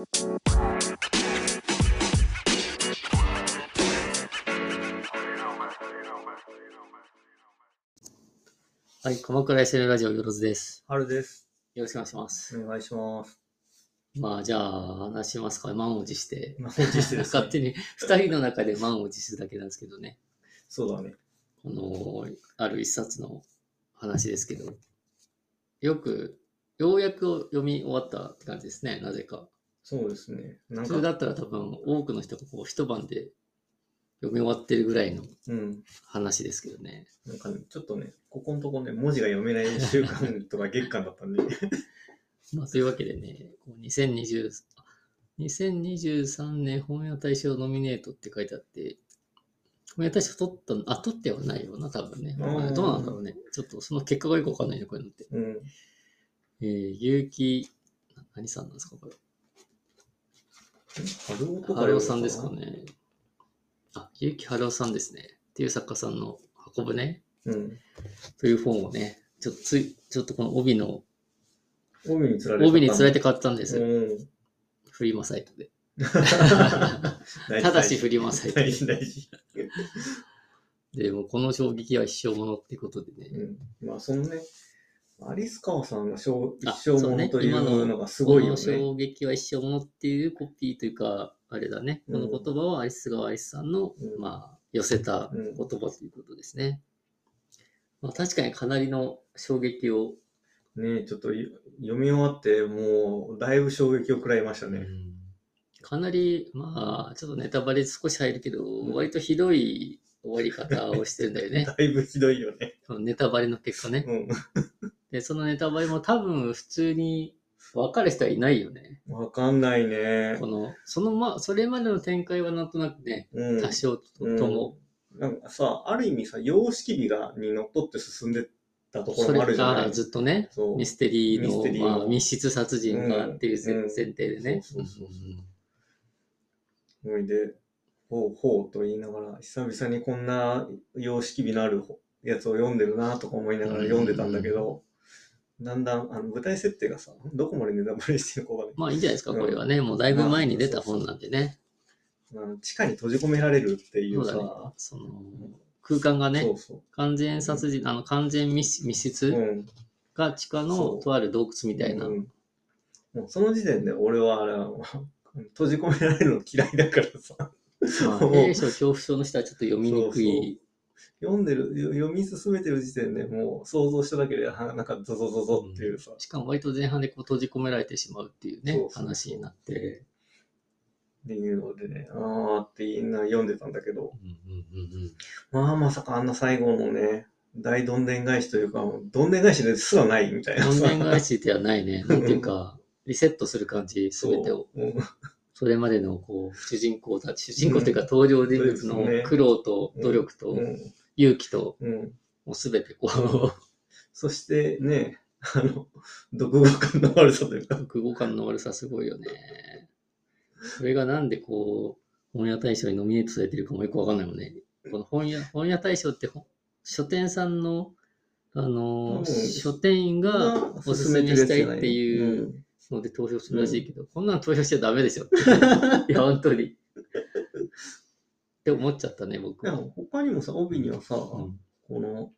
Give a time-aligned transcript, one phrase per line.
[0.00, 0.06] は
[9.10, 10.84] い、鎌倉 SL ラジオよろずです。
[10.88, 11.50] 春です。
[11.74, 12.58] よろしくお願いします。
[12.58, 13.38] お願いします。
[14.14, 15.74] まあ、じゃあ、話しますか。
[15.74, 16.56] 満を持して。
[16.58, 20.18] まあ、本日です、勝手に二人の中で満を持するだけなんですけどね。
[20.70, 21.14] そうだね。
[21.62, 22.26] この、
[22.56, 23.42] ある一冊の
[23.92, 24.78] 話ですけど、
[25.82, 26.40] よく、
[26.78, 29.46] ようやく読み終わったって感じですね、なぜか。
[29.90, 30.60] そうですね。
[30.68, 33.30] なんか、普通だったら多分多くの人がこう一晩で
[34.20, 35.82] 読み終わってるぐらいのうん。
[36.06, 37.08] 話ですけどね。
[37.26, 41.42] なんかね、ちょっとね、ここのとこね、文字が読めない週間とか月間だったんで。
[42.54, 44.52] まあ、というわけでね、こう2020
[45.40, 48.96] 2023年本屋大賞ノミネートって書いてあって、
[49.96, 52.36] 本屋大賞取ったの、あ、取ってはないよな、多分ね。
[52.38, 53.34] うんどうなんだろうね。
[53.50, 55.26] ちょっとその結果がよくわかんないね、こういうのって。
[55.32, 55.60] うん。
[56.60, 57.68] えー、結城、
[58.16, 59.12] な何さんなんですか、これ。
[60.94, 62.50] 春男とか春尾さんですか。
[62.50, 62.84] ね。
[63.94, 65.22] あ、結城春尾さんですね。
[65.50, 66.38] っていう作家さんの
[66.76, 67.78] 運ぶね、うん。
[68.38, 71.02] という本をね、ちょっとつい、ちょっとこの帯の、
[72.08, 72.70] 帯につられて。
[72.70, 73.86] 帯につられて買ったんですよ。
[73.86, 74.28] うん。
[74.90, 75.70] フリマサイトで。
[76.00, 78.72] ただしフリマサイトで大。
[78.72, 79.28] 事大事。
[80.94, 83.28] でもうこの衝撃は一生ものってことでね。
[83.28, 83.88] うん。
[83.88, 84.40] まあ、そのね、
[85.26, 88.78] アリスカワさんが小あ一生ものといそうのがすごいよこのね。
[88.78, 92.02] 衝撃は一生ものっていうコピーというか、あれだね。
[92.06, 96.80] この言葉はアリス川アリスさんの、うんまあ、寄せた言葉ということですね。
[98.00, 100.14] まあ、確かにかなりの衝撃を、
[100.76, 104.86] ねちょっとい読み終わって、もう、だいぶ衝撃を食らいましたね。
[105.82, 111.64] かなり、まあ、ちょっとネタバレ少し入るけど、ん割とひどい終わり方をしてるんだよね。
[111.76, 112.74] だいぶひどいよね。
[113.00, 114.04] ネタバレの結果ね。
[114.06, 114.28] うん。
[115.10, 117.34] で、そのネタバレも多分普通に
[117.74, 119.00] 分かる人はいないよね。
[119.08, 120.46] わかんないねこ。
[120.46, 123.62] の、そのま、それまでの展開はなんとなくね、うん。
[123.62, 124.76] 多少ととも、
[125.16, 128.48] なんかさ、ある意味さ、様式美がにのっとって進んで
[128.92, 129.92] たところもあるじゃない？
[129.92, 130.76] ずっとね、そう。
[130.76, 134.60] ミステリーのミステリーのまあ、密室殺人がっていう前うん前提でね。
[134.62, 135.24] そうそうそうそ
[137.08, 137.54] ううんほいで、
[138.08, 141.82] ほうほうと言いながら、久々にこんな様式美のある
[142.22, 144.82] やつを読んでるなとか思いながら読んでたんだけど、
[145.60, 148.74] だんだんあの舞台設定がさ、どこまでネタバレしてるかわかんない。
[148.78, 149.80] まあいいんじゃないですか、これはね。
[149.80, 151.58] もうだいぶ前に出た本なんでね。
[152.34, 154.72] あの地下に閉じ込められるっていそううだねさ、。
[154.76, 155.04] その、
[155.82, 159.10] 空間がねそ、うそ完全殺人、あの、完全密密う。
[159.12, 159.66] 室うん。
[160.14, 162.06] が地下のとある洞窟みたいな。
[162.06, 162.26] うん
[163.12, 164.70] もうその時点で俺はあれは
[165.54, 170.60] 閉じ込められるの嫌いだからさ、まあ、恐怖症の人はちょっと読みにくい。
[171.20, 180.04] 読んでる、読み進めてる時点でもう想像しただけで、はなんかゾゾゾゾっていうさ、しかも割と前半でこう閉じ込められてしまうっていうね、そうそうそう話になって。
[181.24, 185.12] っていうのでね、あーって言いな読んでたんだけど、うんうんうんうん
[185.50, 190.88] まあまさかあんな最後のね、大どんでん返しというか、どんでん返しですらないみたいなどんさ。
[190.88, 192.04] でん返しではないね。
[192.04, 194.68] なんていうか、リセットする感じ、すべてを。
[195.60, 200.94] それまでのこう主人公たち、主人公というか登場人物の苦労と努力とうん。
[201.18, 201.96] 勇気と、うん。
[202.46, 203.52] もうすべてこう、
[204.14, 205.18] そしてね、
[205.54, 205.86] あの、
[206.32, 209.86] 独語感の悪さというか、国語感の悪さすごいよね。
[210.78, 211.98] それがなんでこ
[212.34, 214.54] う、本屋大賞にノミネートされてるかもよくわかんないもんね。
[214.90, 216.46] この本屋、本屋大賞ってほ
[216.84, 217.92] 書店さんの、
[218.54, 225.24] あのうん書店員がおすすめしたいっていううんので投票するらしいけど、こんなの投票しちゃダメでしょ。
[226.08, 226.64] いや、本当に。
[226.64, 226.68] っ
[228.64, 229.76] て思っちゃったね、僕は。
[229.76, 232.32] 他にもさ、帯にはさ、うんこの、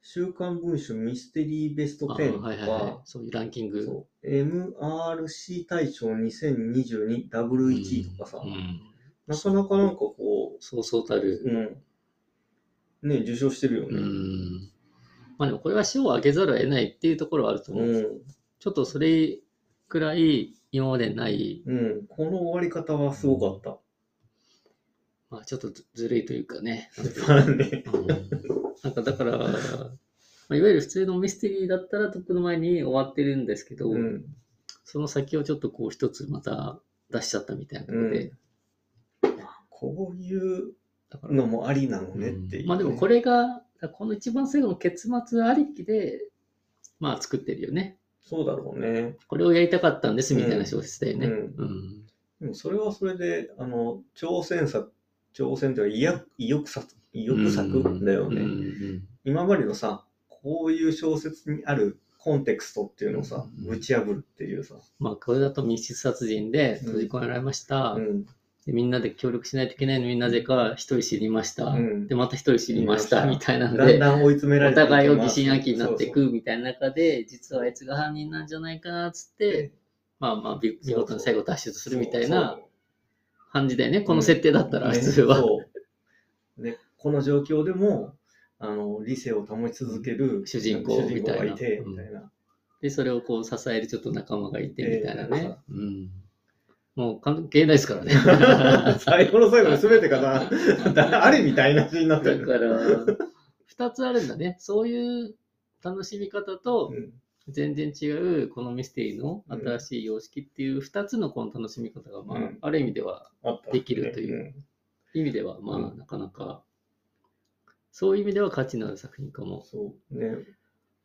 [0.00, 3.00] 週刊文春ミステリーベストあ10とか、はいはいはい。
[3.04, 4.04] そういうランキング。
[4.24, 8.80] MRC 大賞2022ダブル1位とかさ、うん
[9.26, 11.40] なかなかなんかこそうそうたる。
[11.44, 11.48] う、
[13.04, 14.00] うん、ね、受賞してるようね。
[14.00, 14.72] ん。
[15.38, 17.84] まあでもこれは賞を上げざるを得ないっていうところはあると思う。
[17.84, 18.20] うん、
[18.58, 19.38] ちょっとそれ
[19.92, 23.78] くらい今までない、うん、この終わり方はすごかった。
[25.28, 26.90] まあちょっとずずるいというかね。
[28.82, 29.44] なんかだから、ま
[30.48, 34.24] あ、いわゆる普通のミステリーだったらとっくの前に終わってるんですけど、うん、
[34.82, 36.80] その先をちょっとこう一つまた
[37.10, 38.32] 出しちゃったみたいなことで、
[39.68, 40.72] こういう
[41.24, 43.62] のもありなのねっていう、まあでもこれが、
[43.98, 46.18] この一番最後の結末ありきで、
[46.98, 47.98] まあ作ってるよね。
[48.24, 49.16] そうだろうね。
[49.26, 51.26] これをやりたかったんですみたいな小説だよね。
[51.26, 52.02] うんうん
[52.40, 54.92] でもそれはそれで、あの、挑戦作、
[55.32, 59.00] 挑戦というか意欲、作、意欲作だよね。
[59.24, 64.74] 今までのさ、こういう小説にあるコンテクストっていうのをさ、うんぶち破るっていうさ。
[64.98, 67.92] まあ、これだと密室殺人でうん閉じ込められました。
[67.92, 68.26] うん。
[68.66, 71.66] でみんなで協力しないといけないのになぜか一人知りました。
[71.66, 73.26] うんで、また一人知りました。
[73.26, 79.72] みたいなのだんで、だん追い詰めらおれていく互いを疑心暗鬼になっていくみたいな中で、実はあいつが犯人なんじゃないかなっつって、
[80.20, 82.60] まあまあ、び見事に最後脱出するみたいな
[83.50, 84.02] 感じだよね。
[84.02, 85.36] この設定だったら、ね普通は。
[85.38, 85.60] そ
[86.58, 88.14] うで、この状況でも、
[88.60, 92.30] あの、理性を保ち続ける主人公みたいなて、みたいな。
[92.80, 95.74] で、それをこう支えるちょっと仲間がいてみたいなねえー。
[95.76, 96.10] うん。
[96.94, 98.12] もう関係ないですからね。
[99.00, 100.50] 最後の最後に全てがさ、
[101.24, 102.46] あれみたいなシーンになってる。
[102.46, 103.16] だから、
[103.66, 104.56] 二つあるんだね。
[104.58, 105.34] そういう
[105.82, 107.12] 楽しみ方とう、ん
[107.48, 113.32] 全然違うこのミステリーの新しい様式っていう二つのこの楽しみ方が、まあ、うんある意味では、
[113.72, 114.54] できるという
[115.14, 116.62] 意味では、まあ、うんなかなか、
[117.90, 119.64] そういう意味では価値のある作品かも。
[119.64, 120.18] そう。
[120.18, 120.36] ね。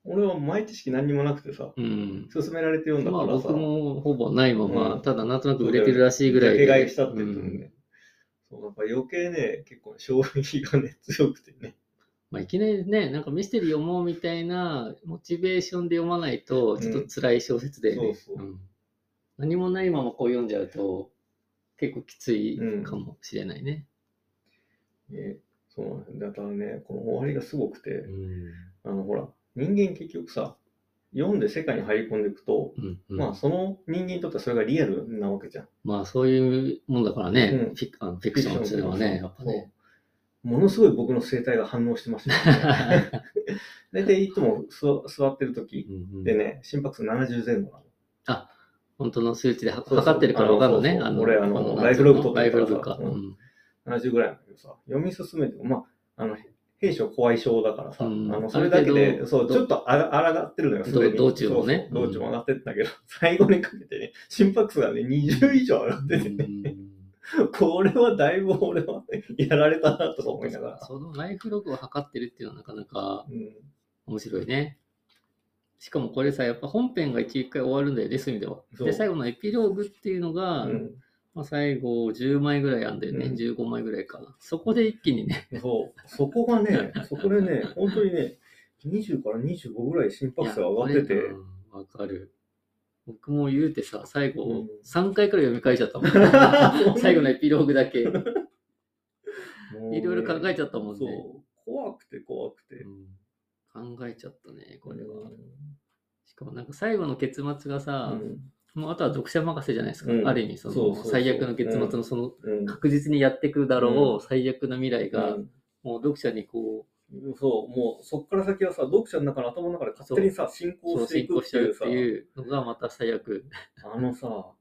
[0.09, 2.30] 俺は前知識何にもなくてさ、うん。
[2.33, 5.01] 勧められて読んだまあからさ、僕もほぼないまま、うん。
[5.01, 6.68] ただなんとなく売れてるらしいぐらい手で。
[6.68, 7.71] 買いしたって言ってうんもね。
[8.50, 11.75] そう、なんか余計ね、結構衝撃がね、強くてね。
[12.31, 17.95] まあ、いきなりね、なんかミステリー読もうみたいなモチベーションで読まないと、ちょっと辛い小説で、ね。
[18.15, 18.45] そうそう。
[18.45, 18.59] ん。
[19.38, 21.12] 何もないままこう読んじゃうと、
[21.77, 23.86] 結構きついかもしれないね。
[25.09, 25.38] ね
[25.69, 28.54] そうなんだからね、この終わりがすごくて、うん。
[28.83, 30.56] あの、ほら、人間結局さ、
[31.13, 35.68] 読んで世界に入り込んでいくと、うんうんまあ、その人間にとってはそれがリアルなわけじゃん。
[35.83, 39.71] まあそういうもんだからね、うんフィクあのフィクションっていうのはね、やっぱね。
[40.44, 43.12] ものすごい僕の生態が反応してましたよね。
[43.92, 45.88] 大体いつも座座ってる時
[46.24, 47.83] でね、心拍数70前後なの。
[48.98, 51.00] 本当の数値で測ってるから分かるのね。
[51.01, 52.83] あの俺あのライフログ撮ってライるかロ。
[52.83, 53.38] さうん
[53.88, 55.77] 70ぐらいなんだけどさ、読み進めても、ま
[56.18, 56.36] あ、あの、
[56.80, 61.18] 兵所怖い症だからさ、うんあの、それだけで、そう、どちょっとあが上がってるのよ、すでに。
[61.18, 66.88] 道道中もねそうそう道中も上がってったけど、 最後にかけてね、心拍数がね、20以上上がっててね、うん
[67.60, 69.04] これはだいぶ俺は
[69.38, 70.80] やられたなとか思いながら。
[70.86, 73.54] そのライフログを測ってるっていうのはなかなかうん
[74.06, 74.78] 面白いね。
[75.80, 78.90] しかもこれさ、やっぱ本編が一回終わるんだよね、そういう意味では。
[78.90, 80.96] で、最後のエピローグっていうのが、うん
[81.38, 84.36] まあ、最後10枚ぐらいあんだよね、うん15枚ぐらいかな。
[84.39, 88.39] そこで一気にね、そう、そこがね、 そこでね、本当にね、
[88.84, 91.45] 20から25ぐらい心拍数が上がってていや、これうん
[91.80, 92.31] わかる。
[93.06, 96.10] 僕も言うてさ、最後、うん3回くらい読み返しちゃったもん。
[96.98, 98.00] 最後のエピローグだけ。
[98.00, 98.12] いろ
[99.94, 101.12] いろ考えちゃったもんそね。
[101.13, 102.78] う、怖くて怖くて。
[102.78, 103.06] うん
[103.72, 105.22] 考えちゃったね、これは。
[105.22, 105.38] うん
[106.25, 110.12] しかもなんか最後の結末がさ、うんもうあとは読者任せじゃないですか。
[110.12, 110.28] うん。
[110.28, 111.12] ある意味そのそうそうそう。
[111.14, 112.66] 最悪の結末のそのうん。
[112.68, 114.22] 確実にやってくるだろう、うん。
[114.22, 115.50] 最悪な未来が、うん。
[115.84, 116.86] もう読者にこ
[117.40, 123.46] そう、もうそこから先はさ、読者の中の頭の中で勝手にさ、進う、行そうしていくっ進行しちゃうっていうさ、ていうのがまた最悪。
[123.84, 124.52] あのさ、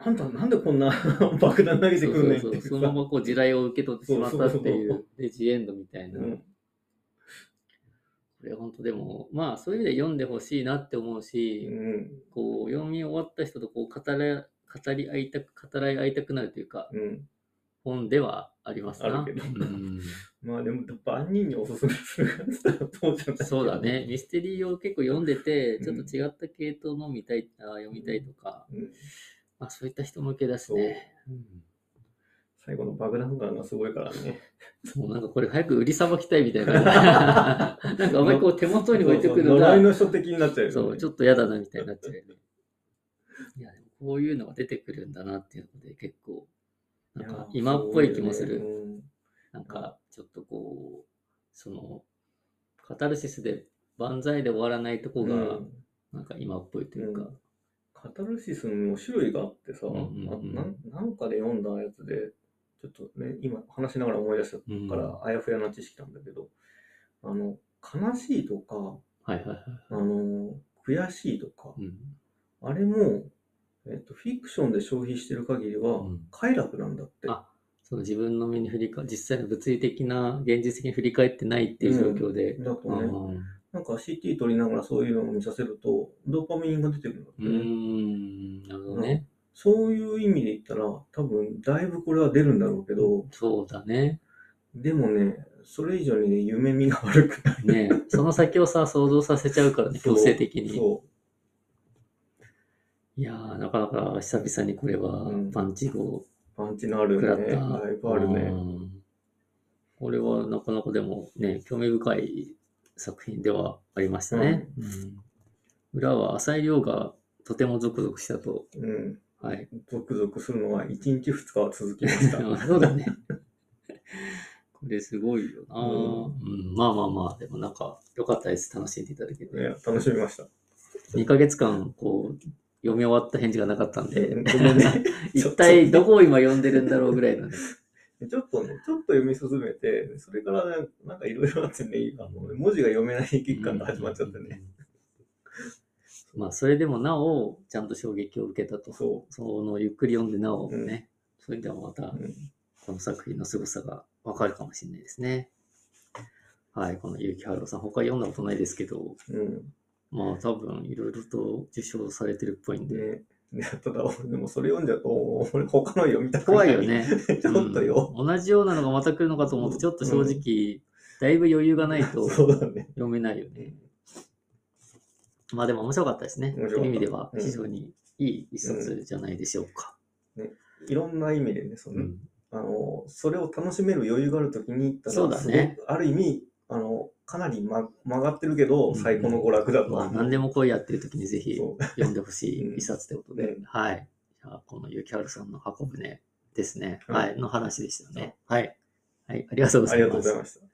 [0.00, 0.92] あんたなんでこんな
[1.40, 2.68] 爆弾投げてそうくんねんっていうさ。
[2.68, 6.20] そうそうそのままこう地雷を受け取ってしまったってそうそういう、で、ジエンドみたいな。
[6.20, 6.42] うん
[8.40, 12.10] これ本当でも、まあそういう意味で読んでほしいなって思ううし、ん。
[12.30, 14.46] こう読み終わった人とこう語ら
[14.84, 17.28] 語り合いたく、語らい合いたくなるというか、うん。
[17.84, 19.22] 本ではありますな。
[19.22, 19.46] あるけど。
[19.46, 20.00] うん。
[20.42, 23.36] まあでも、万人におすすめするやつだとそうじゃない。
[23.38, 24.06] そうだね。
[24.08, 28.92] ミステリーを結構読んでて、ちょっうんと違った系統の見たい、あ読みたいとか、うん。
[29.58, 31.12] まあそういった人向けだしね。
[32.68, 34.38] 最後の爆弾感がすごいからね。
[34.94, 36.74] もうなんかこれ早く売りさばきたいみたいな。
[37.82, 40.72] なんかあんまりこう手元に置いてくるのそうそう呪いが、の人的になっちゃうよね。
[40.72, 42.34] そう、ちょっと嫌だなみたいになっちゃうよね。
[43.56, 46.46] いや、こういうのが出てくるんだなっていうので結構、
[47.14, 48.60] なんか今っぽい気もする。
[48.60, 49.00] ね
[49.52, 51.08] なんかちょっとこう、
[51.54, 52.04] その、
[52.82, 53.64] カタルシスで
[53.96, 55.72] 万歳で終わらないとこうんが、うん
[56.12, 57.30] なんか今っぽいというか、
[58.00, 60.54] カタルシスにも種類があってさ、うんうんうん
[60.92, 62.32] なんかで読んだやつで、
[62.80, 64.88] ちょっとね、今話しながら思い出したうん。
[64.88, 66.48] から、あやふやな知識なんだけど、
[67.22, 69.64] あの、悲しいとか、はいはいはい。
[69.90, 70.54] あの、
[70.86, 71.98] 悔しいとか、うん。
[72.62, 73.24] あれも、
[73.86, 77.28] えっと、フィクションで消費してる限りはうん、快楽なんだって。
[77.28, 77.48] あ
[77.82, 83.44] その自分の身に振りか実際の物理的な現実的に振り返ってないっていう状況で、だとね、うん。
[83.72, 87.58] なんか CT 取りながらそういうのを見させると、ドーパミンが出てくるんだってうね。
[87.58, 89.26] ん、なるほどね。
[89.60, 94.20] そういう意味で言ったら、多分、だいぶこれは出るんだろうけど、そうだね。
[94.72, 97.88] でもね、それ以上にね、夢見が悪くない。
[97.88, 100.76] ねその先をさ、想像させちゃうからね、 強制的に。
[100.76, 101.02] そ
[103.16, 106.26] いやー、なかなか久々にこれはうんパンチをう。
[106.54, 107.22] パンチのあるね。
[107.22, 107.80] 食らった。
[107.80, 108.40] だいぶあるね。
[108.42, 109.02] うん
[109.96, 112.54] これはなかなかでもね、興味深い
[112.96, 114.68] 作品ではありましたね。
[114.78, 115.16] うん
[115.94, 117.12] 裏は浅井亮が
[117.44, 118.66] とてもゾクゾクしたと。
[118.76, 119.18] うん。
[119.40, 119.68] はい。
[119.88, 120.88] ゾクゾクするのは1
[121.22, 122.38] 日2日は続きました。
[122.66, 123.06] そうだね。
[124.72, 128.74] これすごいよな、ううん、まあまあまあ、でもなんか良かったです。
[128.74, 129.56] 楽しんでいただけて。
[129.56, 130.48] いや、楽しみました。
[131.14, 132.38] 2ヶ月間、こう、
[132.82, 135.04] 読み終わった返事がなかったんで、んね。
[135.34, 137.56] 一体どこを今読んでるんだろうぐらいのね。
[138.28, 144.62] ちょっとね、ちょっと読み進めて、それからね、なんかいろいろあってね、あの文字が読めない期間が始まっちゃってね。
[146.38, 148.92] まあ、それでもなお、ちゃんと衝撃を受けたと。
[148.92, 152.16] そそのゆっくり読んでなおね、それでもまたう。
[152.18, 152.34] うん
[152.88, 155.50] この作品の凄さがわかるかもしれないですね。
[156.72, 159.74] はい、この結城春夫さん、他読んだことないですけど、うん。
[160.10, 165.10] まあ多分いろいろと受賞されてるっぽいんで、ね、ねただ、でもそれ読んじゃうと、
[165.52, 166.66] 俺他の読みたくない。
[166.66, 166.80] 怖いよ。
[166.80, 167.06] ね。
[167.42, 168.14] ちょっとよ。
[168.16, 170.80] うん同じようなのがまた来るのかと思って、ちょっと正直、
[171.20, 172.26] だいぶ余裕がないと。
[172.26, 173.74] 読めないよね。
[175.52, 176.54] まあでも面白かったですね。
[176.56, 179.96] 面白かったという意味ではうん非常にいい一冊じゃないでしょうか。
[180.86, 182.18] いろんな意味でね、その、うん
[182.50, 190.10] あの、それを楽しめる余裕があるときに行ったら、そうだねすごくある意味、あの、かなり、ま、曲がってるけど、最高の娯楽だとまあ。
[190.10, 194.08] 何でも恋やってる時にぜひそう読んでほしい一冊ということで、 うんはい。
[194.42, 196.20] じゃあ、このゆきはるさんの箱舟
[196.54, 197.00] ですね。
[197.08, 197.38] うんはい。
[197.38, 198.34] の話でしたね。
[198.46, 198.76] はい。
[199.26, 199.46] はい。
[199.50, 200.36] ありがとうございますありがとうござい。
[200.38, 200.66] ました。